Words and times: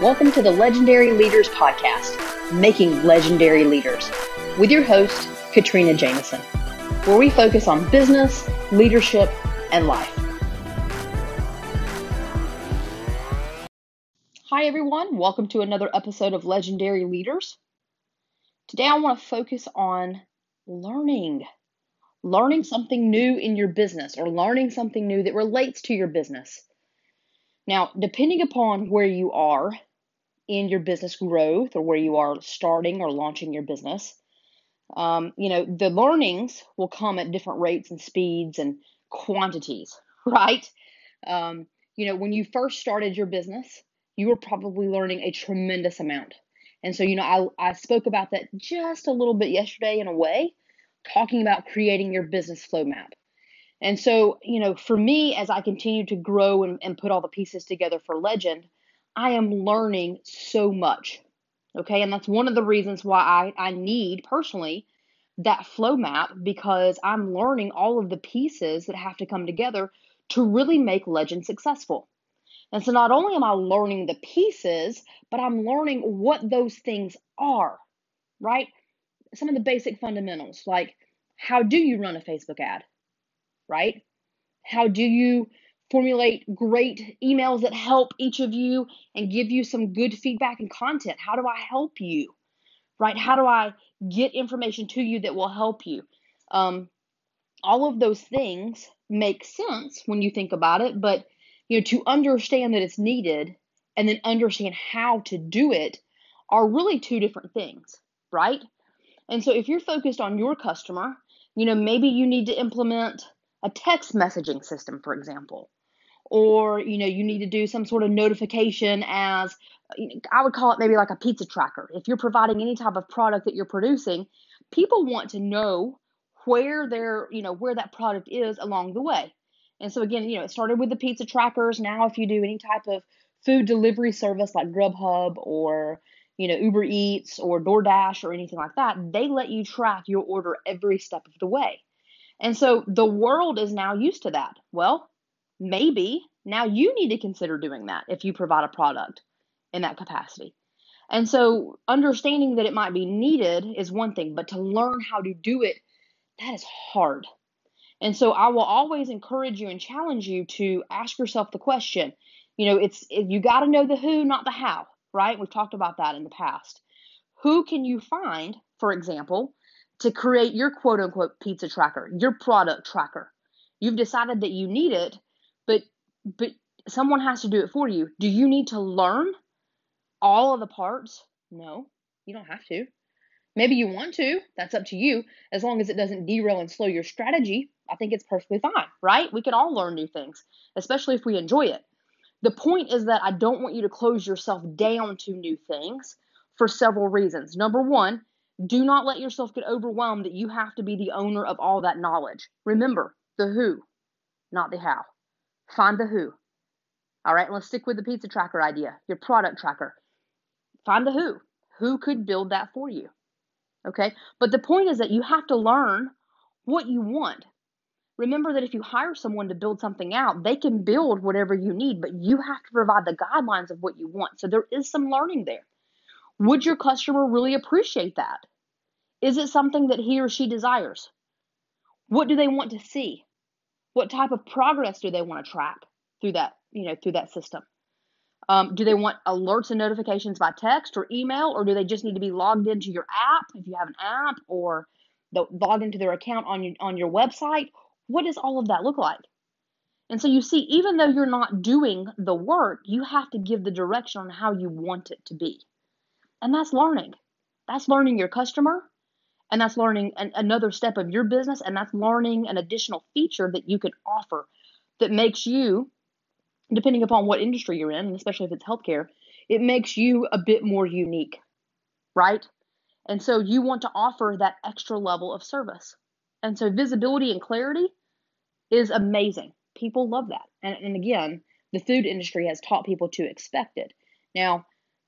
Welcome 0.00 0.30
to 0.30 0.42
the 0.42 0.52
Legendary 0.52 1.10
Leaders 1.10 1.48
Podcast, 1.48 2.52
Making 2.52 3.02
Legendary 3.02 3.64
Leaders, 3.64 4.08
with 4.56 4.70
your 4.70 4.84
host, 4.84 5.28
Katrina 5.52 5.92
Jameson, 5.92 6.40
where 7.04 7.18
we 7.18 7.30
focus 7.30 7.66
on 7.66 7.90
business, 7.90 8.48
leadership, 8.70 9.28
and 9.72 9.88
life. 9.88 10.16
Hi, 14.48 14.66
everyone. 14.66 15.16
Welcome 15.16 15.48
to 15.48 15.62
another 15.62 15.90
episode 15.92 16.32
of 16.32 16.44
Legendary 16.44 17.04
Leaders. 17.04 17.58
Today, 18.68 18.86
I 18.86 19.00
want 19.00 19.18
to 19.18 19.26
focus 19.26 19.66
on 19.74 20.20
learning. 20.68 21.44
Learning 22.22 22.62
something 22.62 23.10
new 23.10 23.36
in 23.36 23.56
your 23.56 23.66
business 23.66 24.16
or 24.16 24.28
learning 24.28 24.70
something 24.70 25.08
new 25.08 25.24
that 25.24 25.34
relates 25.34 25.82
to 25.82 25.92
your 25.92 26.06
business. 26.06 26.62
Now, 27.66 27.90
depending 27.98 28.42
upon 28.42 28.90
where 28.90 29.04
you 29.04 29.32
are 29.32 29.72
in 30.48 30.68
your 30.68 30.80
business 30.80 31.16
growth 31.16 31.76
or 31.76 31.82
where 31.82 31.98
you 31.98 32.16
are 32.16 32.40
starting 32.40 33.00
or 33.00 33.12
launching 33.12 33.52
your 33.52 33.62
business. 33.62 34.14
Um, 34.96 35.32
you 35.36 35.50
know, 35.50 35.66
the 35.66 35.90
learnings 35.90 36.62
will 36.76 36.88
come 36.88 37.18
at 37.18 37.30
different 37.30 37.60
rates 37.60 37.90
and 37.90 38.00
speeds 38.00 38.58
and 38.58 38.76
quantities, 39.10 39.94
right? 40.26 40.68
Um, 41.26 41.66
you 41.96 42.06
know, 42.06 42.16
when 42.16 42.32
you 42.32 42.44
first 42.44 42.80
started 42.80 43.16
your 43.16 43.26
business, 43.26 43.82
you 44.16 44.28
were 44.28 44.36
probably 44.36 44.88
learning 44.88 45.20
a 45.20 45.30
tremendous 45.30 46.00
amount. 46.00 46.34
And 46.82 46.94
so, 46.94 47.02
you 47.02 47.16
know, 47.16 47.52
I, 47.58 47.70
I 47.70 47.72
spoke 47.74 48.06
about 48.06 48.30
that 48.30 48.44
just 48.56 49.08
a 49.08 49.12
little 49.12 49.34
bit 49.34 49.50
yesterday 49.50 49.98
in 49.98 50.06
a 50.06 50.12
way, 50.12 50.54
talking 51.12 51.42
about 51.42 51.66
creating 51.66 52.12
your 52.12 52.22
business 52.22 52.64
flow 52.64 52.84
map. 52.84 53.12
And 53.80 53.98
so, 53.98 54.38
you 54.42 54.60
know, 54.60 54.74
for 54.74 54.96
me, 54.96 55.36
as 55.36 55.50
I 55.50 55.60
continue 55.60 56.06
to 56.06 56.16
grow 56.16 56.64
and, 56.64 56.78
and 56.82 56.98
put 56.98 57.10
all 57.10 57.20
the 57.20 57.28
pieces 57.28 57.64
together 57.64 58.00
for 58.06 58.16
Legend, 58.16 58.64
I 59.18 59.30
am 59.30 59.52
learning 59.52 60.20
so 60.22 60.70
much. 60.72 61.20
Okay. 61.76 62.02
And 62.02 62.12
that's 62.12 62.28
one 62.28 62.46
of 62.46 62.54
the 62.54 62.62
reasons 62.62 63.04
why 63.04 63.18
I, 63.18 63.68
I 63.68 63.70
need 63.72 64.22
personally 64.22 64.86
that 65.38 65.66
flow 65.66 65.96
map 65.96 66.30
because 66.40 67.00
I'm 67.02 67.34
learning 67.34 67.72
all 67.72 67.98
of 67.98 68.10
the 68.10 68.16
pieces 68.16 68.86
that 68.86 68.94
have 68.94 69.16
to 69.16 69.26
come 69.26 69.44
together 69.44 69.90
to 70.30 70.44
really 70.44 70.78
make 70.78 71.08
Legend 71.08 71.44
successful. 71.44 72.06
And 72.70 72.84
so 72.84 72.92
not 72.92 73.10
only 73.10 73.34
am 73.34 73.42
I 73.42 73.50
learning 73.50 74.06
the 74.06 74.18
pieces, 74.22 75.02
but 75.32 75.40
I'm 75.40 75.64
learning 75.64 76.02
what 76.02 76.48
those 76.48 76.76
things 76.76 77.16
are, 77.38 77.76
right? 78.38 78.68
Some 79.34 79.48
of 79.48 79.56
the 79.56 79.60
basic 79.60 79.98
fundamentals, 79.98 80.62
like 80.64 80.94
how 81.36 81.64
do 81.64 81.76
you 81.76 82.00
run 82.00 82.16
a 82.16 82.20
Facebook 82.20 82.60
ad, 82.60 82.84
right? 83.68 84.02
How 84.62 84.86
do 84.86 85.02
you 85.02 85.48
formulate 85.90 86.44
great 86.54 87.16
emails 87.22 87.62
that 87.62 87.72
help 87.72 88.12
each 88.18 88.40
of 88.40 88.52
you 88.52 88.86
and 89.14 89.30
give 89.30 89.50
you 89.50 89.64
some 89.64 89.92
good 89.92 90.14
feedback 90.14 90.60
and 90.60 90.70
content. 90.70 91.16
How 91.18 91.36
do 91.36 91.46
I 91.46 91.58
help 91.58 92.00
you? 92.00 92.34
Right? 92.98 93.16
How 93.16 93.36
do 93.36 93.46
I 93.46 93.72
get 94.08 94.34
information 94.34 94.88
to 94.88 95.00
you 95.00 95.20
that 95.20 95.34
will 95.34 95.48
help 95.48 95.86
you? 95.86 96.02
Um, 96.50 96.88
all 97.62 97.88
of 97.88 97.98
those 97.98 98.20
things 98.20 98.88
make 99.08 99.44
sense 99.44 100.02
when 100.06 100.20
you 100.20 100.30
think 100.30 100.52
about 100.52 100.80
it, 100.80 101.00
but 101.00 101.26
you 101.68 101.78
know, 101.78 101.84
to 101.84 102.02
understand 102.06 102.74
that 102.74 102.82
it's 102.82 102.98
needed 102.98 103.56
and 103.96 104.08
then 104.08 104.20
understand 104.24 104.74
how 104.74 105.20
to 105.20 105.38
do 105.38 105.72
it 105.72 105.98
are 106.50 106.68
really 106.68 107.00
two 107.00 107.20
different 107.20 107.52
things, 107.52 107.96
right? 108.30 108.62
And 109.28 109.42
so 109.42 109.52
if 109.52 109.68
you're 109.68 109.80
focused 109.80 110.20
on 110.20 110.38
your 110.38 110.56
customer, 110.56 111.16
you 111.56 111.66
know, 111.66 111.74
maybe 111.74 112.08
you 112.08 112.26
need 112.26 112.46
to 112.46 112.58
implement 112.58 113.22
a 113.62 113.70
text 113.70 114.14
messaging 114.14 114.64
system, 114.64 115.00
for 115.02 115.14
example 115.14 115.70
or 116.30 116.80
you 116.80 116.98
know 116.98 117.06
you 117.06 117.24
need 117.24 117.38
to 117.38 117.46
do 117.46 117.66
some 117.66 117.86
sort 117.86 118.02
of 118.02 118.10
notification 118.10 119.04
as 119.06 119.56
i 120.32 120.42
would 120.42 120.52
call 120.52 120.72
it 120.72 120.78
maybe 120.78 120.96
like 120.96 121.10
a 121.10 121.16
pizza 121.16 121.46
tracker. 121.46 121.88
If 121.94 122.08
you're 122.08 122.18
providing 122.18 122.60
any 122.60 122.76
type 122.76 122.96
of 122.96 123.08
product 123.08 123.46
that 123.46 123.54
you're 123.54 123.64
producing 123.64 124.26
people 124.70 125.06
want 125.06 125.30
to 125.30 125.40
know 125.40 125.98
where 126.44 126.88
their 126.88 127.28
you 127.30 127.42
know 127.42 127.52
where 127.52 127.74
that 127.74 127.92
product 127.92 128.28
is 128.30 128.58
along 128.58 128.94
the 128.94 129.02
way. 129.02 129.32
And 129.80 129.92
so 129.92 130.02
again 130.02 130.28
you 130.28 130.38
know 130.38 130.44
it 130.44 130.50
started 130.50 130.78
with 130.78 130.90
the 130.90 130.96
pizza 130.96 131.24
trackers. 131.24 131.80
Now 131.80 132.06
if 132.06 132.18
you 132.18 132.26
do 132.26 132.42
any 132.42 132.58
type 132.58 132.86
of 132.86 133.02
food 133.44 133.66
delivery 133.66 134.12
service 134.12 134.54
like 134.54 134.70
grubhub 134.72 135.34
or 135.36 136.00
you 136.36 136.48
know 136.48 136.56
uber 136.56 136.84
eats 136.84 137.38
or 137.38 137.60
doordash 137.60 138.24
or 138.24 138.32
anything 138.32 138.58
like 138.58 138.74
that 138.76 138.96
they 139.12 139.28
let 139.28 139.48
you 139.48 139.64
track 139.64 140.04
your 140.06 140.22
order 140.22 140.56
every 140.66 140.98
step 140.98 141.26
of 141.26 141.32
the 141.40 141.46
way. 141.46 141.80
And 142.40 142.56
so 142.56 142.84
the 142.86 143.06
world 143.06 143.58
is 143.58 143.72
now 143.72 143.94
used 143.94 144.22
to 144.24 144.30
that. 144.32 144.56
Well 144.70 145.08
maybe 145.60 146.24
now 146.44 146.64
you 146.64 146.94
need 146.94 147.10
to 147.10 147.18
consider 147.18 147.58
doing 147.58 147.86
that 147.86 148.04
if 148.08 148.24
you 148.24 148.32
provide 148.32 148.64
a 148.64 148.68
product 148.68 149.20
in 149.72 149.82
that 149.82 149.96
capacity. 149.96 150.54
And 151.10 151.28
so 151.28 151.78
understanding 151.88 152.56
that 152.56 152.66
it 152.66 152.74
might 152.74 152.92
be 152.92 153.06
needed 153.06 153.64
is 153.76 153.90
one 153.90 154.14
thing, 154.14 154.34
but 154.34 154.48
to 154.48 154.60
learn 154.60 155.00
how 155.00 155.20
to 155.20 155.32
do 155.34 155.62
it, 155.62 155.76
that 156.38 156.54
is 156.54 156.64
hard. 156.64 157.26
And 158.00 158.16
so 158.16 158.32
I 158.32 158.48
will 158.48 158.62
always 158.62 159.08
encourage 159.08 159.60
you 159.60 159.68
and 159.68 159.80
challenge 159.80 160.28
you 160.28 160.44
to 160.44 160.84
ask 160.90 161.18
yourself 161.18 161.50
the 161.50 161.58
question, 161.58 162.12
you 162.56 162.66
know, 162.66 162.76
it's 162.76 163.04
you 163.10 163.40
got 163.40 163.60
to 163.60 163.66
know 163.66 163.86
the 163.86 163.96
who, 163.96 164.24
not 164.24 164.44
the 164.44 164.50
how, 164.50 164.86
right? 165.12 165.38
We've 165.38 165.50
talked 165.50 165.74
about 165.74 165.96
that 165.96 166.14
in 166.14 166.24
the 166.24 166.30
past. 166.30 166.80
Who 167.42 167.64
can 167.64 167.84
you 167.84 168.00
find, 168.00 168.56
for 168.78 168.92
example, 168.92 169.54
to 170.00 170.12
create 170.12 170.54
your 170.54 170.70
quote 170.70 171.00
unquote 171.00 171.40
pizza 171.40 171.68
tracker, 171.68 172.10
your 172.16 172.36
product 172.40 172.86
tracker? 172.86 173.32
You've 173.80 173.96
decided 173.96 174.42
that 174.42 174.50
you 174.50 174.68
need 174.68 174.92
it, 174.92 175.16
but 175.68 175.82
but 176.24 176.50
someone 176.88 177.20
has 177.20 177.42
to 177.42 177.48
do 177.48 177.60
it 177.60 177.70
for 177.70 177.86
you. 177.86 178.08
Do 178.18 178.26
you 178.26 178.48
need 178.48 178.68
to 178.68 178.80
learn 178.80 179.28
all 180.20 180.54
of 180.54 180.60
the 180.60 180.66
parts? 180.66 181.22
No, 181.52 181.86
you 182.26 182.34
don't 182.34 182.46
have 182.46 182.64
to. 182.66 182.86
Maybe 183.54 183.76
you 183.76 183.88
want 183.88 184.14
to. 184.14 184.40
That's 184.56 184.74
up 184.74 184.86
to 184.86 184.96
you. 184.96 185.24
As 185.52 185.62
long 185.62 185.80
as 185.80 185.88
it 185.88 185.96
doesn't 185.96 186.26
derail 186.26 186.60
and 186.60 186.70
slow 186.70 186.86
your 186.86 187.02
strategy, 187.02 187.70
I 187.90 187.96
think 187.96 188.12
it's 188.12 188.24
perfectly 188.24 188.58
fine, 188.58 188.86
right? 189.02 189.32
We 189.32 189.42
can 189.42 189.54
all 189.54 189.74
learn 189.74 189.94
new 189.94 190.06
things, 190.06 190.44
especially 190.76 191.14
if 191.16 191.24
we 191.24 191.36
enjoy 191.36 191.66
it. 191.66 191.82
The 192.42 192.52
point 192.52 192.92
is 192.92 193.06
that 193.06 193.22
I 193.22 193.32
don't 193.32 193.62
want 193.62 193.74
you 193.74 193.82
to 193.82 193.88
close 193.88 194.26
yourself 194.26 194.62
down 194.76 195.16
to 195.24 195.32
new 195.32 195.56
things 195.66 196.16
for 196.56 196.68
several 196.68 197.08
reasons. 197.08 197.56
Number 197.56 197.82
one, 197.82 198.22
do 198.64 198.84
not 198.84 199.04
let 199.04 199.20
yourself 199.20 199.54
get 199.54 199.64
overwhelmed 199.68 200.24
that 200.24 200.34
you 200.34 200.48
have 200.48 200.74
to 200.76 200.82
be 200.82 200.96
the 200.96 201.12
owner 201.12 201.44
of 201.44 201.58
all 201.58 201.80
that 201.82 201.98
knowledge. 201.98 202.48
Remember 202.64 203.16
the 203.38 203.46
who, 203.46 203.82
not 204.52 204.70
the 204.70 204.78
how. 204.78 205.02
Find 205.74 205.98
the 205.98 206.06
who. 206.06 206.32
All 207.24 207.34
right, 207.34 207.50
let's 207.50 207.66
stick 207.66 207.86
with 207.86 207.96
the 207.96 208.02
pizza 208.02 208.28
tracker 208.28 208.62
idea, 208.62 208.96
your 209.06 209.18
product 209.18 209.58
tracker. 209.58 209.94
Find 210.86 211.06
the 211.06 211.12
who. 211.12 211.36
Who 211.78 211.98
could 211.98 212.26
build 212.26 212.50
that 212.50 212.70
for 212.72 212.88
you? 212.88 213.08
Okay, 213.86 214.12
but 214.40 214.50
the 214.50 214.58
point 214.58 214.88
is 214.88 214.98
that 214.98 215.10
you 215.10 215.22
have 215.22 215.46
to 215.48 215.56
learn 215.56 216.10
what 216.64 216.86
you 216.86 217.00
want. 217.00 217.44
Remember 218.16 218.52
that 218.52 218.64
if 218.64 218.74
you 218.74 218.82
hire 218.82 219.14
someone 219.14 219.48
to 219.48 219.54
build 219.54 219.78
something 219.78 220.12
out, 220.12 220.42
they 220.42 220.56
can 220.56 220.82
build 220.82 221.22
whatever 221.22 221.54
you 221.54 221.72
need, 221.72 222.00
but 222.00 222.14
you 222.14 222.36
have 222.36 222.62
to 222.64 222.72
provide 222.72 223.04
the 223.04 223.16
guidelines 223.16 223.70
of 223.70 223.78
what 223.80 223.96
you 223.96 224.08
want. 224.08 224.40
So 224.40 224.48
there 224.48 224.66
is 224.72 224.90
some 224.90 225.08
learning 225.08 225.44
there. 225.44 225.64
Would 226.40 226.66
your 226.66 226.76
customer 226.76 227.26
really 227.26 227.54
appreciate 227.54 228.16
that? 228.16 228.40
Is 229.20 229.36
it 229.36 229.48
something 229.48 229.88
that 229.88 230.00
he 230.00 230.20
or 230.20 230.28
she 230.28 230.48
desires? 230.48 231.10
What 232.08 232.28
do 232.28 232.36
they 232.36 232.48
want 232.48 232.72
to 232.72 232.80
see? 232.80 233.24
What 233.98 234.10
type 234.10 234.30
of 234.30 234.46
progress 234.46 235.00
do 235.00 235.10
they 235.10 235.22
want 235.22 235.44
to 235.44 235.50
track 235.50 235.78
through 236.20 236.34
that, 236.34 236.52
you 236.70 236.86
know, 236.86 236.94
through 237.02 237.12
that 237.18 237.32
system? 237.32 237.64
Um, 238.48 238.76
do 238.76 238.84
they 238.84 238.94
want 238.94 239.16
alerts 239.26 239.70
and 239.70 239.78
notifications 239.80 240.38
by 240.38 240.52
text 240.56 240.96
or 240.96 241.08
email, 241.10 241.52
or 241.52 241.64
do 241.64 241.74
they 241.74 241.82
just 241.82 242.04
need 242.04 242.14
to 242.14 242.20
be 242.20 242.30
logged 242.30 242.68
into 242.68 242.92
your 242.92 243.06
app 243.10 243.46
if 243.56 243.66
you 243.66 243.74
have 243.76 243.88
an 243.88 243.96
app, 244.00 244.36
or 244.46 244.86
log 245.32 245.82
into 245.82 245.98
their 245.98 246.12
account 246.12 246.46
on 246.46 246.62
your 246.62 246.74
on 246.78 246.96
your 246.96 247.10
website? 247.10 247.70
What 248.06 248.24
does 248.24 248.36
all 248.36 248.60
of 248.60 248.68
that 248.68 248.84
look 248.84 248.98
like? 248.98 249.18
And 250.08 250.22
so 250.22 250.28
you 250.28 250.42
see, 250.42 250.60
even 250.60 250.96
though 250.96 251.08
you're 251.08 251.26
not 251.26 251.60
doing 251.60 252.06
the 252.16 252.36
work, 252.36 252.82
you 252.84 253.02
have 253.02 253.28
to 253.30 253.38
give 253.40 253.64
the 253.64 253.72
direction 253.72 254.20
on 254.20 254.30
how 254.30 254.52
you 254.52 254.68
want 254.68 255.10
it 255.10 255.24
to 255.24 255.34
be, 255.34 255.58
and 256.40 256.54
that's 256.54 256.72
learning. 256.72 257.14
That's 257.66 257.88
learning 257.88 258.16
your 258.16 258.28
customer 258.28 258.84
and 259.50 259.60
that's 259.60 259.76
learning 259.76 260.12
an, 260.16 260.32
another 260.34 260.70
step 260.70 260.96
of 260.96 261.10
your 261.10 261.24
business 261.24 261.62
and 261.64 261.76
that's 261.76 261.94
learning 261.94 262.46
an 262.48 262.58
additional 262.58 263.04
feature 263.14 263.50
that 263.52 263.68
you 263.68 263.78
can 263.78 263.92
offer 264.06 264.46
that 265.00 265.10
makes 265.10 265.46
you 265.46 265.90
depending 266.74 267.02
upon 267.02 267.26
what 267.26 267.40
industry 267.40 267.78
you're 267.78 267.92
in 267.92 268.14
especially 268.14 268.46
if 268.46 268.52
it's 268.52 268.64
healthcare 268.64 269.06
it 269.48 269.60
makes 269.60 269.96
you 269.96 270.26
a 270.30 270.38
bit 270.38 270.62
more 270.62 270.86
unique 270.86 271.38
right? 272.18 272.44
And 273.08 273.22
so 273.22 273.38
you 273.38 273.62
want 273.62 273.82
to 273.82 273.90
offer 273.94 274.36
that 274.38 274.56
extra 274.64 274.98
level 274.98 275.32
of 275.32 275.42
service. 275.42 275.96
And 276.42 276.58
so 276.58 276.70
visibility 276.70 277.30
and 277.30 277.40
clarity 277.40 277.86
is 278.70 278.90
amazing. 278.90 279.52
People 279.76 280.08
love 280.08 280.28
that. 280.28 280.46
And, 280.62 280.76
and 280.84 280.96
again 280.96 281.42
the 281.72 281.78
food 281.78 282.06
industry 282.06 282.48
has 282.48 282.60
taught 282.60 282.86
people 282.86 283.10
to 283.10 283.28
expect 283.28 283.76
it. 283.78 283.92
Now 284.34 284.66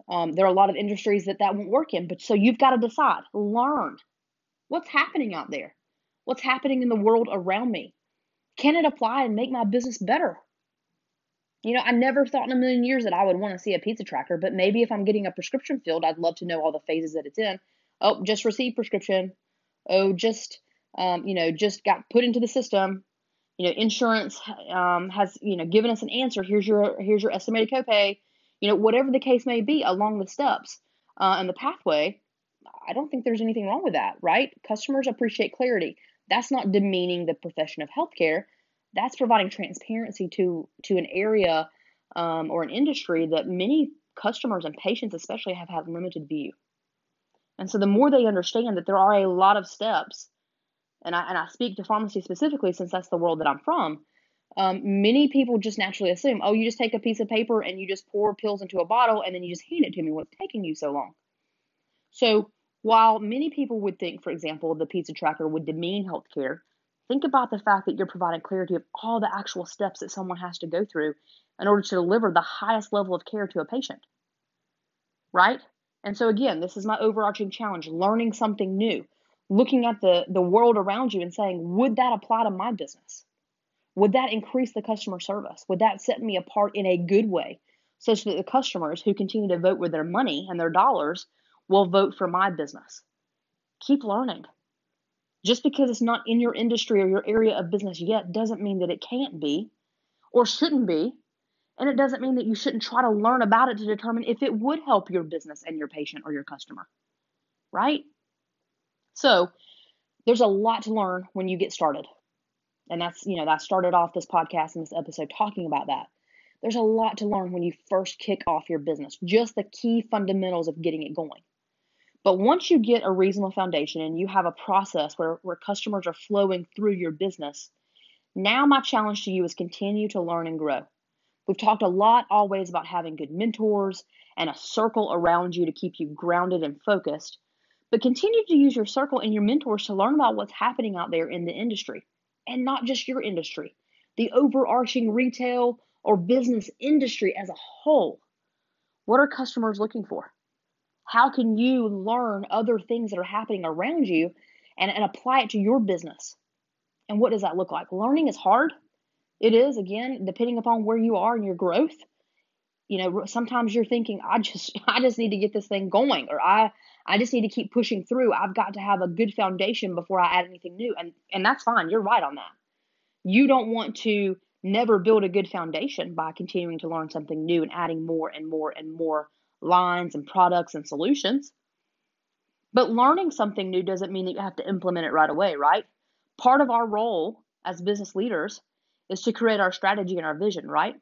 um, 0.09 0.33
there 0.33 0.45
are 0.45 0.49
a 0.49 0.53
lot 0.53 0.71
of 0.71 0.77
industries 0.77 1.25
that 1.25 1.39
that 1.41 1.55
won't 1.55 1.69
work 1.69 1.95
in 1.95 2.09
but 2.09 2.21
so 2.21 2.35
you've 2.35 2.59
got 2.59 2.71
to 2.71 2.89
decide 2.89 3.23
learn 3.35 3.97
What's 4.71 4.89
happening 4.89 5.35
out 5.35 5.51
there? 5.51 5.75
What's 6.27 6.43
happening 6.43 6.83
in 6.83 6.89
the 6.89 6.95
world 6.95 7.29
around 7.29 7.73
me? 7.73 7.93
Can 8.57 8.77
it 8.77 8.85
apply 8.85 9.25
and 9.25 9.35
make 9.35 9.51
my 9.51 9.65
business 9.65 9.99
better? 9.99 10.39
You 11.65 11.75
know, 11.75 11.83
I 11.85 11.91
never 11.91 12.25
thought 12.25 12.47
in 12.47 12.53
a 12.53 12.61
million 12.61 12.85
years 12.85 13.03
that 13.03 13.13
I 13.13 13.25
would 13.25 13.37
want 13.37 13.53
to 13.53 13.59
see 13.59 13.75
a 13.75 13.81
pizza 13.81 14.05
tracker, 14.05 14.37
but 14.37 14.53
maybe 14.53 14.83
if 14.83 14.93
I'm 14.93 15.05
getting 15.05 15.27
a 15.27 15.33
prescription 15.33 15.81
filled, 15.85 16.05
I'd 16.05 16.19
love 16.19 16.37
to 16.37 16.47
know 16.47 16.63
all 16.63 16.71
the 16.71 16.87
phases 16.87 17.15
that 17.15 17.27
it's 17.27 17.37
in. 17.37 17.59
Oh, 18.01 18.23
just 18.23 18.45
received 18.45 18.77
prescription. 18.77 19.33
Oh, 19.89 20.13
just 20.13 20.61
um, 20.97 21.27
you 21.27 21.35
know, 21.35 21.51
just 21.51 21.83
got 21.83 22.09
put 22.09 22.23
into 22.23 22.39
the 22.39 22.47
system. 22.47 23.03
You 23.59 23.71
know, 23.71 23.75
insurance 23.77 24.41
um, 24.73 25.09
has 25.09 25.37
you 25.43 25.57
know 25.57 25.67
given 25.67 25.91
us 25.91 26.03
an 26.03 26.11
answer. 26.11 26.45
Here's 26.45 26.67
your 26.67 26.95
here's 27.01 27.25
your 27.25 27.33
estimated 27.33 27.71
copay. 27.73 28.21
You 28.61 28.69
know, 28.69 28.77
whatever 28.77 29.11
the 29.11 29.19
case 29.19 29.47
may 29.47 29.63
be 29.63 29.83
along 29.83 30.21
the 30.21 30.29
steps 30.29 30.79
uh, 31.21 31.39
and 31.41 31.49
the 31.49 31.55
pathway. 31.55 32.21
I 32.89 32.93
don't 32.93 33.11
think 33.11 33.25
there's 33.25 33.41
anything 33.41 33.67
wrong 33.67 33.83
with 33.83 33.95
that, 33.95 34.17
right? 34.21 34.51
Customers 34.67 35.07
appreciate 35.07 35.53
clarity. 35.53 35.97
That's 36.29 36.51
not 36.51 36.73
demeaning 36.73 37.27
the 37.27 37.35
profession 37.35 37.83
of 37.83 37.89
healthcare 37.91 38.45
that's 38.95 39.17
providing 39.17 39.51
transparency 39.51 40.29
to 40.29 40.69
to 40.85 40.97
an 40.97 41.07
area 41.11 41.69
um, 42.17 42.51
or 42.51 42.63
an 42.63 42.71
industry 42.71 43.29
that 43.29 43.47
many 43.47 43.91
customers 44.21 44.65
and 44.65 44.77
patients 44.77 45.15
especially 45.15 45.55
have 45.55 45.69
had 45.69 45.89
limited 45.89 46.29
view 46.29 46.53
and 47.59 47.71
so 47.71 47.79
the 47.79 47.87
more 47.87 48.11
they 48.11 48.27
understand 48.27 48.77
that 48.77 48.87
there 48.87 48.99
are 48.99 49.15
a 49.15 49.29
lot 49.29 49.57
of 49.57 49.67
steps 49.67 50.29
and 51.05 51.15
I, 51.15 51.29
and 51.29 51.39
I 51.39 51.47
speak 51.49 51.77
to 51.77 51.85
pharmacy 51.85 52.21
specifically 52.21 52.73
since 52.73 52.91
that's 52.91 53.09
the 53.09 53.17
world 53.17 53.41
that 53.41 53.47
i'm 53.47 53.61
from 53.61 54.01
um, 54.57 55.01
many 55.01 55.29
people 55.29 55.59
just 55.59 55.79
naturally 55.79 56.11
assume 56.11 56.41
oh 56.43 56.53
you 56.53 56.65
just 56.65 56.79
take 56.79 56.95
a 56.95 56.99
piece 56.99 57.21
of 57.21 57.29
paper 57.29 57.63
and 57.63 57.81
you 57.81 57.87
just 57.87 58.09
pour 58.09 58.35
pills 58.35 58.63
into 58.63 58.81
a 58.81 58.85
bottle 58.85 59.23
and 59.23 59.35
then 59.35 59.45
you 59.45 59.55
just 59.55 59.69
hand 59.71 59.85
it 59.85 59.95
to 59.95 60.03
me 60.03 60.11
what's 60.11 60.35
taking 60.41 60.65
you 60.65 60.75
so 60.75 60.91
long 60.91 61.13
so 62.11 62.51
while 62.83 63.19
many 63.19 63.51
people 63.51 63.81
would 63.81 63.99
think 63.99 64.23
for 64.23 64.31
example 64.31 64.75
the 64.75 64.87
pizza 64.87 65.13
tracker 65.13 65.47
would 65.47 65.67
demean 65.67 66.09
healthcare 66.09 66.61
Think 67.11 67.25
about 67.25 67.51
the 67.51 67.59
fact 67.59 67.87
that 67.87 67.97
you're 67.97 68.07
providing 68.07 68.41
clarity 68.41 68.77
of 68.77 68.85
all 68.95 69.19
the 69.19 69.29
actual 69.37 69.67
steps 69.67 69.99
that 69.99 70.13
someone 70.13 70.39
has 70.39 70.59
to 70.59 70.69
go 70.69 70.85
through 70.85 71.15
in 71.61 71.67
order 71.67 71.83
to 71.83 71.97
deliver 71.97 72.31
the 72.31 72.41
highest 72.41 72.93
level 72.93 73.17
of 73.17 73.25
care 73.25 73.49
to 73.49 73.59
a 73.59 73.65
patient. 73.65 73.99
Right? 75.33 75.59
And 76.05 76.17
so 76.17 76.29
again, 76.29 76.61
this 76.61 76.77
is 76.77 76.87
my 76.87 76.97
overarching 76.97 77.51
challenge, 77.51 77.89
learning 77.89 78.35
something 78.35 78.77
new, 78.77 79.05
looking 79.49 79.87
at 79.87 80.01
the 80.01 80.25
the 80.29 80.41
world 80.41 80.77
around 80.77 81.13
you 81.13 81.21
and 81.21 81.35
saying, 81.35 81.59
would 81.75 81.97
that 81.97 82.13
apply 82.13 82.45
to 82.45 82.51
my 82.51 82.71
business? 82.71 83.25
Would 83.97 84.13
that 84.13 84.33
increase 84.33 84.73
the 84.73 84.81
customer 84.81 85.19
service? 85.19 85.65
Would 85.67 85.81
that 85.81 86.01
set 86.01 86.23
me 86.23 86.37
apart 86.37 86.77
in 86.77 86.87
a 86.87 86.97
good 86.97 87.29
way 87.29 87.59
such 87.99 88.23
that 88.23 88.37
the 88.37 88.45
customers 88.45 89.03
who 89.03 89.15
continue 89.15 89.49
to 89.49 89.59
vote 89.59 89.81
with 89.81 89.91
their 89.91 90.05
money 90.05 90.47
and 90.49 90.61
their 90.61 90.71
dollars 90.71 91.27
will 91.71 91.87
vote 91.87 92.17
for 92.19 92.27
my 92.27 92.51
business? 92.51 93.01
Keep 93.87 94.05
learning. 94.05 94.45
Just 95.47 95.63
because 95.63 95.89
it's 95.89 96.03
not 96.03 96.25
in 96.27 96.41
your 96.41 96.55
industry 96.55 97.01
or 97.01 97.09
your 97.09 97.25
area 97.27 97.57
of 97.57 97.71
business 97.71 98.01
yet 98.01 98.33
doesn't 98.33 98.61
mean 98.61 98.81
that 98.81 98.91
it 98.91 99.03
can't 99.09 99.41
be 99.41 99.71
or 100.33 100.45
shouldn't 100.45 100.87
be. 100.87 101.13
And 101.79 101.89
it 101.89 101.97
doesn't 101.97 102.21
mean 102.21 102.35
that 102.35 102.45
you 102.45 102.55
shouldn't 102.55 102.83
try 102.83 103.01
to 103.01 103.11
learn 103.11 103.41
about 103.41 103.71
it 103.71 103.79
to 103.79 103.87
determine 103.87 104.25
if 104.25 104.43
it 104.43 104.53
would 104.53 104.81
help 104.85 105.09
your 105.09 105.23
business 105.23 105.63
and 105.67 105.79
your 105.79 105.89
patient 105.89 106.25
or 106.27 106.33
your 106.33 106.45
customer. 106.45 106.87
Right? 107.73 108.01
So, 109.15 109.51
there's 110.27 110.43
a 110.43 110.47
lot 110.47 110.83
to 110.83 110.93
learn 110.93 111.27
when 111.33 111.49
you 111.49 111.57
get 111.57 111.73
started. 111.73 112.07
And 112.91 113.01
that's, 113.01 113.25
you 113.25 113.37
know, 113.37 113.47
that 113.47 113.63
started 113.63 113.95
off 113.95 114.13
this 114.13 114.27
podcast 114.27 114.75
and 114.75 114.83
this 114.83 114.93
episode 114.93 115.33
talking 115.37 115.65
about 115.65 115.87
that. 115.87 116.07
There's 116.61 116.77
a 116.77 116.81
lot 116.81 117.19
to 117.19 117.27
learn 117.27 117.53
when 117.53 117.63
you 117.63 117.73
first 117.89 118.19
kick 118.19 118.43
off 118.47 118.69
your 118.69 118.81
business, 118.81 119.17
just 119.25 119.55
the 119.55 119.63
key 119.63 120.07
fundamentals 120.11 120.69
of 120.69 120.83
getting 120.83 121.03
it 121.05 121.15
going. 121.15 121.41
But 122.23 122.39
once 122.39 122.71
you 122.71 122.79
get 122.79 123.03
a 123.03 123.11
reasonable 123.11 123.53
foundation 123.53 124.03
and 124.03 124.19
you 124.19 124.27
have 124.27 124.45
a 124.45 124.53
process 124.53 125.15
where, 125.17 125.39
where 125.43 125.57
customers 125.57 126.07
are 126.07 126.13
flowing 126.13 126.67
through 126.77 126.93
your 126.93 127.13
business, 127.13 127.71
now 128.35 128.67
my 128.67 128.81
challenge 128.81 129.25
to 129.25 129.31
you 129.31 129.45
is 129.45 129.55
continue 129.55 130.09
to 130.09 130.21
learn 130.21 130.47
and 130.47 130.59
grow. 130.59 130.83
We've 131.47 131.57
talked 131.57 131.83
a 131.83 131.89
lot 131.89 132.27
always 132.31 132.69
about 132.69 132.87
having 132.87 133.17
good 133.17 133.31
mentors 133.31 134.05
and 134.37 134.51
a 134.51 134.55
circle 134.55 135.11
around 135.13 135.57
you 135.57 135.67
to 135.67 135.73
keep 135.73 135.95
you 135.99 136.09
grounded 136.09 136.63
and 136.63 136.81
focused. 136.83 137.39
But 137.91 138.03
continue 138.03 138.45
to 138.47 138.57
use 138.57 138.77
your 138.77 138.87
circle 138.87 139.21
and 139.21 139.35
your 139.35 139.43
mentors 139.43 139.87
to 139.87 139.95
learn 139.95 140.15
about 140.15 140.37
what's 140.37 140.53
happening 140.53 140.97
out 140.97 141.11
there 141.11 141.29
in 141.29 141.45
the 141.45 141.53
industry 141.53 142.07
and 142.47 142.65
not 142.65 142.85
just 142.85 143.09
your 143.09 143.23
industry, 143.23 143.75
the 144.17 144.31
overarching 144.33 145.13
retail 145.13 145.81
or 146.03 146.17
business 146.17 146.71
industry 146.79 147.35
as 147.37 147.49
a 147.49 147.55
whole. 147.57 148.21
What 149.07 149.21
are 149.21 149.27
customers 149.27 149.81
looking 149.81 150.05
for? 150.05 150.33
How 151.11 151.29
can 151.29 151.59
you 151.59 151.89
learn 151.89 152.47
other 152.53 152.79
things 152.79 153.11
that 153.11 153.19
are 153.19 153.25
happening 153.25 153.65
around 153.65 154.07
you 154.07 154.33
and, 154.79 154.93
and 154.93 155.03
apply 155.03 155.41
it 155.41 155.51
to 155.51 155.59
your 155.59 155.81
business? 155.81 156.37
And 157.09 157.19
what 157.19 157.33
does 157.33 157.43
that 157.43 157.57
look 157.57 157.73
like? 157.73 157.91
Learning 157.91 158.29
is 158.29 158.37
hard. 158.37 158.73
It 159.41 159.53
is, 159.53 159.77
again, 159.77 160.25
depending 160.25 160.57
upon 160.57 160.85
where 160.85 160.97
you 160.97 161.17
are 161.17 161.37
in 161.37 161.43
your 161.43 161.57
growth. 161.57 161.97
You 162.87 163.03
know, 163.03 163.25
sometimes 163.27 163.75
you're 163.75 163.85
thinking, 163.85 164.21
I 164.25 164.39
just 164.39 164.79
I 164.87 165.01
just 165.01 165.19
need 165.19 165.31
to 165.31 165.39
get 165.39 165.53
this 165.53 165.67
thing 165.67 165.89
going, 165.89 166.29
or 166.31 166.41
I 166.41 166.71
I 167.05 167.19
just 167.19 167.33
need 167.33 167.43
to 167.43 167.49
keep 167.49 167.73
pushing 167.73 168.05
through. 168.05 168.33
I've 168.33 168.55
got 168.55 168.75
to 168.75 168.81
have 168.81 169.03
a 169.03 169.09
good 169.09 169.35
foundation 169.35 169.97
before 169.97 170.21
I 170.21 170.39
add 170.39 170.45
anything 170.45 170.77
new. 170.77 170.95
And 170.97 171.13
and 171.33 171.45
that's 171.45 171.65
fine. 171.65 171.91
You're 171.91 172.03
right 172.03 172.23
on 172.23 172.37
that. 172.37 172.53
You 173.25 173.49
don't 173.49 173.71
want 173.71 173.97
to 174.03 174.37
never 174.63 175.01
build 175.01 175.25
a 175.25 175.29
good 175.29 175.49
foundation 175.49 176.15
by 176.15 176.31
continuing 176.31 176.79
to 176.81 176.89
learn 176.89 177.11
something 177.11 177.45
new 177.45 177.65
and 177.65 177.73
adding 177.75 178.07
more 178.07 178.29
and 178.29 178.49
more 178.49 178.71
and 178.71 178.95
more 178.95 179.29
lines 179.61 180.15
and 180.15 180.27
products 180.27 180.75
and 180.75 180.87
solutions. 180.87 181.53
But 182.73 182.91
learning 182.91 183.33
something 183.33 183.69
new 183.69 183.83
doesn't 183.83 184.13
mean 184.13 184.27
that 184.27 184.33
you 184.33 184.41
have 184.41 184.57
to 184.57 184.69
implement 184.69 185.07
it 185.07 185.13
right 185.13 185.31
away, 185.31 185.57
right? 185.57 185.85
Part 186.39 186.61
of 186.61 186.71
our 186.71 186.87
role 186.87 187.43
as 187.65 187.81
business 187.81 188.15
leaders 188.15 188.61
is 189.09 189.23
to 189.23 189.33
create 189.33 189.61
our 189.61 189.73
strategy 189.73 190.17
and 190.17 190.27
our 190.27 190.37
vision, 190.37 190.71
right? 190.71 190.95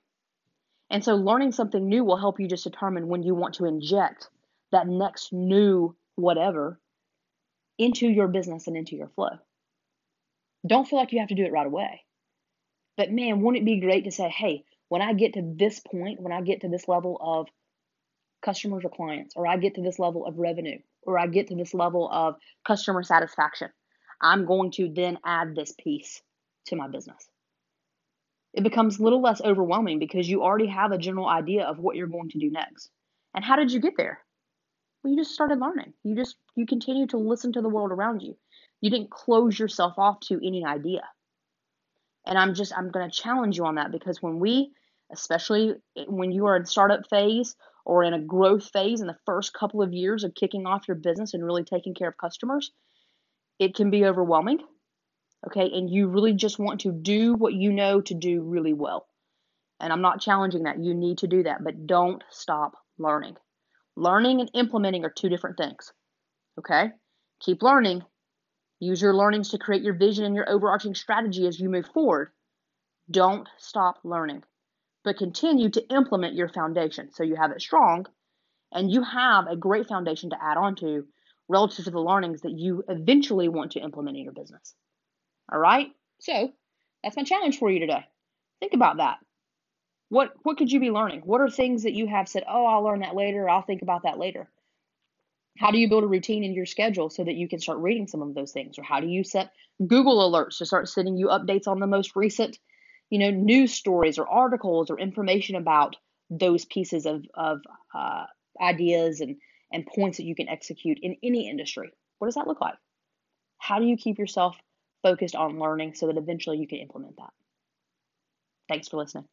And 0.91 1.05
so 1.05 1.15
learning 1.15 1.53
something 1.53 1.87
new 1.87 2.05
will 2.05 2.17
help 2.17 2.41
you 2.41 2.49
just 2.49 2.65
determine 2.65 3.09
when 3.09 3.23
you 3.23 3.35
want 3.35 3.55
to 3.57 3.67
inject 3.67 4.29
that 4.73 4.89
next 4.89 5.33
new 5.33 5.95
whatever 6.17 6.81
into 7.77 8.09
your 8.09 8.29
business 8.29 8.67
and 8.67 8.77
into 8.77 8.97
your 8.97 9.09
flow. 9.09 9.39
Don't 10.67 10.89
feel 10.89 10.99
like 10.99 11.13
you 11.13 11.21
have 11.21 11.29
to 11.29 11.35
do 11.35 11.45
it 11.45 11.53
right 11.53 11.67
away. 11.67 12.03
But 12.97 13.13
man, 13.13 13.41
wouldn't 13.41 13.63
it 13.63 13.67
be 13.67 13.81
great 13.81 14.05
to 14.05 14.11
say, 14.11 14.29
hey, 14.29 14.65
when 14.89 15.03
I 15.03 15.13
get 15.13 15.35
to 15.35 15.55
this 15.57 15.81
point, 15.81 16.21
when 16.21 16.33
I 16.33 16.41
get 16.41 16.63
to 16.63 16.69
this 16.69 16.89
level 16.89 17.17
of 17.21 17.47
customers 18.43 18.85
or 18.85 18.91
clients, 18.91 19.35
or 19.37 19.47
I 19.47 19.57
get 19.57 19.75
to 19.75 19.83
this 19.83 19.99
level 19.99 20.27
of 20.27 20.39
revenue, 20.39 20.79
or 21.03 21.19
I 21.19 21.27
get 21.27 21.49
to 21.49 21.57
this 21.57 21.75
level 21.75 22.09
of 22.13 22.37
customer 22.67 23.03
satisfaction, 23.03 23.69
I'm 24.21 24.47
going 24.47 24.71
to 24.73 24.93
then 24.93 25.19
add 25.25 25.55
this 25.55 25.73
piece 25.73 26.23
to 26.67 26.77
my 26.77 26.89
business. 26.89 27.29
It 28.55 28.63
becomes 28.63 28.99
a 28.99 29.03
little 29.03 29.21
less 29.21 29.41
overwhelming 29.41 29.99
because 29.99 30.29
you 30.29 30.43
already 30.43 30.67
have 30.67 30.93
a 30.93 30.99
general 30.99 31.29
idea 31.29 31.65
of 31.65 31.79
what 31.79 31.97
you're 31.97 32.07
going 32.07 32.31
to 32.31 32.39
do 32.39 32.51
next. 32.51 32.91
And 33.35 33.45
how 33.45 33.57
did 33.57 33.71
you 33.71 33.81
get 33.81 33.95
there? 33.97 34.21
Well, 35.03 35.13
you 35.13 35.19
just 35.19 35.35
started 35.35 35.61
learning. 35.61 35.93
You 36.03 36.17
just 36.17 36.37
you 36.57 36.67
continue 36.67 37.07
to 37.09 37.19
listen 37.19 37.53
to 37.53 37.63
the 37.63 37.69
world 37.69 37.93
around 37.93 38.21
you. 38.21 38.37
You 38.81 38.91
didn't 38.91 39.11
close 39.11 39.59
yourself 39.59 39.95
off 39.97 40.21
to 40.29 40.41
any 40.45 40.65
idea. 40.65 41.03
And 42.27 42.37
I'm 42.37 42.55
just 42.55 42.73
I'm 42.77 42.91
going 42.91 43.09
to 43.09 43.17
challenge 43.17 43.57
you 43.57 43.65
on 43.65 43.77
that 43.77 43.93
because 43.93 44.21
when 44.23 44.41
we 44.41 44.73
especially 45.13 45.75
when 46.07 46.33
you 46.33 46.47
are 46.47 46.57
in 46.57 46.67
startup 46.67 47.09
phase 47.09 47.55
or 47.85 48.05
in 48.05 48.15
a 48.15 48.21
growth 48.21 48.71
phase 48.71 49.01
in 49.01 49.07
the 49.07 49.17
first 49.27 49.55
couple 49.55 49.83
of 49.83 49.93
years 49.93 50.25
of 50.25 50.35
kicking 50.35 50.67
off 50.67 50.89
your 50.89 50.97
business 50.97 51.35
and 51.35 51.45
really 51.45 51.65
taking 51.65 51.95
care 51.95 52.09
of 52.09 52.17
customers, 52.17 52.71
it 53.59 53.75
can 53.75 53.91
be 53.91 54.05
overwhelming. 54.05 54.59
Okay, 55.47 55.71
and 55.73 55.89
you 55.89 56.09
really 56.09 56.33
just 56.33 56.59
want 56.59 56.81
to 56.81 56.93
do 56.93 57.35
what 57.35 57.55
you 57.55 57.73
know 57.73 58.01
to 58.01 58.15
do 58.15 58.43
really 58.43 58.73
well. 58.73 59.07
And 59.81 59.93
I'm 59.93 60.03
not 60.03 60.21
challenging 60.21 60.65
that. 60.65 60.83
You 60.83 60.95
need 60.95 61.19
to 61.19 61.29
do 61.29 61.45
that, 61.45 61.63
but 61.63 61.87
don't 61.87 62.23
stop 62.31 62.73
learning. 62.99 63.37
Learning 63.97 64.41
and 64.41 64.51
implementing 64.55 65.05
are 65.05 65.11
two 65.11 65.29
different 65.29 65.57
things. 65.57 65.93
Okay? 66.59 66.91
Keep 67.41 67.63
learning. 67.63 68.03
Use 68.81 69.01
your 69.01 69.15
learnings 69.15 69.51
to 69.51 69.59
create 69.59 69.83
your 69.83 69.95
vision 69.95 70.25
and 70.25 70.35
your 70.35 70.49
overarching 70.49 70.95
strategy 70.95 71.47
as 71.47 71.59
you 71.59 71.69
move 71.69 71.87
forward. 71.87 72.31
Don't 73.11 73.49
stop 73.59 73.99
learning 74.05 74.43
but 75.09 75.17
continue 75.17 75.71
to 75.71 75.89
implement 75.89 76.35
your 76.35 76.51
foundation 76.51 77.11
so 77.11 77.23
you 77.23 77.35
have 77.35 77.51
it 77.51 77.63
strong 77.63 78.05
and 78.73 78.91
you 78.91 79.03
have 79.03 79.47
a 79.47 79.57
great 79.57 79.89
foundation 79.89 80.29
to 80.29 80.37
add 80.39 80.59
on 80.59 80.77
to 80.77 81.07
relative 81.49 81.87
to 81.87 81.91
the 81.91 81.99
learnings 81.99 82.43
that 82.43 82.53
you 82.53 82.85
eventually 82.91 83.49
want 83.49 83.73
to 83.73 83.81
implement 83.81 84.19
in 84.19 84.23
your 84.23 84.35
business. 84.35 84.75
All 85.51 85.59
right? 85.59 85.87
So, 86.21 86.53
that's 87.03 87.17
my 87.17 87.23
challenge 87.23 87.59
for 87.59 87.71
you 87.71 87.81
today. 87.81 88.05
Think 88.61 88.75
about 88.75 88.99
that. 88.99 89.17
What 90.11 90.35
what 90.43 90.59
could 90.59 90.71
you 90.71 90.79
be 90.79 90.91
learning? 90.91 91.23
What 91.25 91.41
are 91.41 91.49
things 91.49 91.85
that 91.85 91.95
you 91.95 92.07
have 92.07 92.29
said, 92.29 92.45
"Oh, 92.47 92.67
I'll 92.67 92.85
learn 92.85 93.01
that 93.01 93.17
later. 93.17 93.49
I'll 93.49 93.63
think 93.63 93.81
about 93.81 94.03
that 94.03 94.19
later." 94.19 94.51
How 95.57 95.71
do 95.71 95.79
you 95.79 95.89
build 95.89 96.05
a 96.05 96.07
routine 96.07 96.45
in 96.45 96.53
your 96.53 96.67
schedule 96.67 97.09
so 97.09 97.25
that 97.25 97.37
you 97.37 97.49
can 97.49 97.61
start 97.61 97.79
reading 97.79 98.09
some 98.09 98.21
of 98.21 98.35
those 98.35 98.53
things? 98.53 98.79
Or 98.79 98.83
how 98.83 99.01
do 99.01 99.07
you 99.07 99.25
set 99.25 99.53
Google 99.87 100.31
alerts 100.31 100.59
to 100.59 100.67
start 100.67 100.87
sending 100.87 101.17
you 101.17 101.29
updates 101.29 101.67
on 101.67 101.81
the 101.81 101.87
most 101.87 102.15
recent 102.15 102.59
you 103.11 103.19
know, 103.19 103.31
news 103.31 103.73
stories 103.73 104.19
or 104.19 104.29
articles 104.29 104.91
or 104.91 104.99
information 104.99 105.57
about 105.57 105.97
those 106.31 106.65
pieces 106.65 107.07
of, 107.07 107.25
of 107.35 107.61
uh, 107.95 108.27
ideas 108.61 109.21
and, 109.21 109.37
and 109.73 109.87
points 109.87 110.19
that 110.19 110.25
you 110.25 110.35
can 110.35 110.49
execute 110.49 110.99
in 111.03 111.17
any 111.23 111.49
industry. 111.49 111.91
What 112.19 112.29
does 112.29 112.35
that 112.35 112.47
look 112.47 112.61
like? 112.61 112.75
How 113.59 113.79
do 113.79 113.87
you 113.87 113.97
keep 113.97 114.19
yourself 114.19 114.57
focused 115.03 115.35
on 115.35 115.59
learning 115.59 115.95
so 115.95 116.07
that 116.09 116.17
eventually 116.17 116.59
you 116.59 116.69
can 116.69 116.79
implement 116.79 117.17
that? 117.17 117.33
Thanks 118.69 118.89
for 118.89 118.99
listening. 118.99 119.25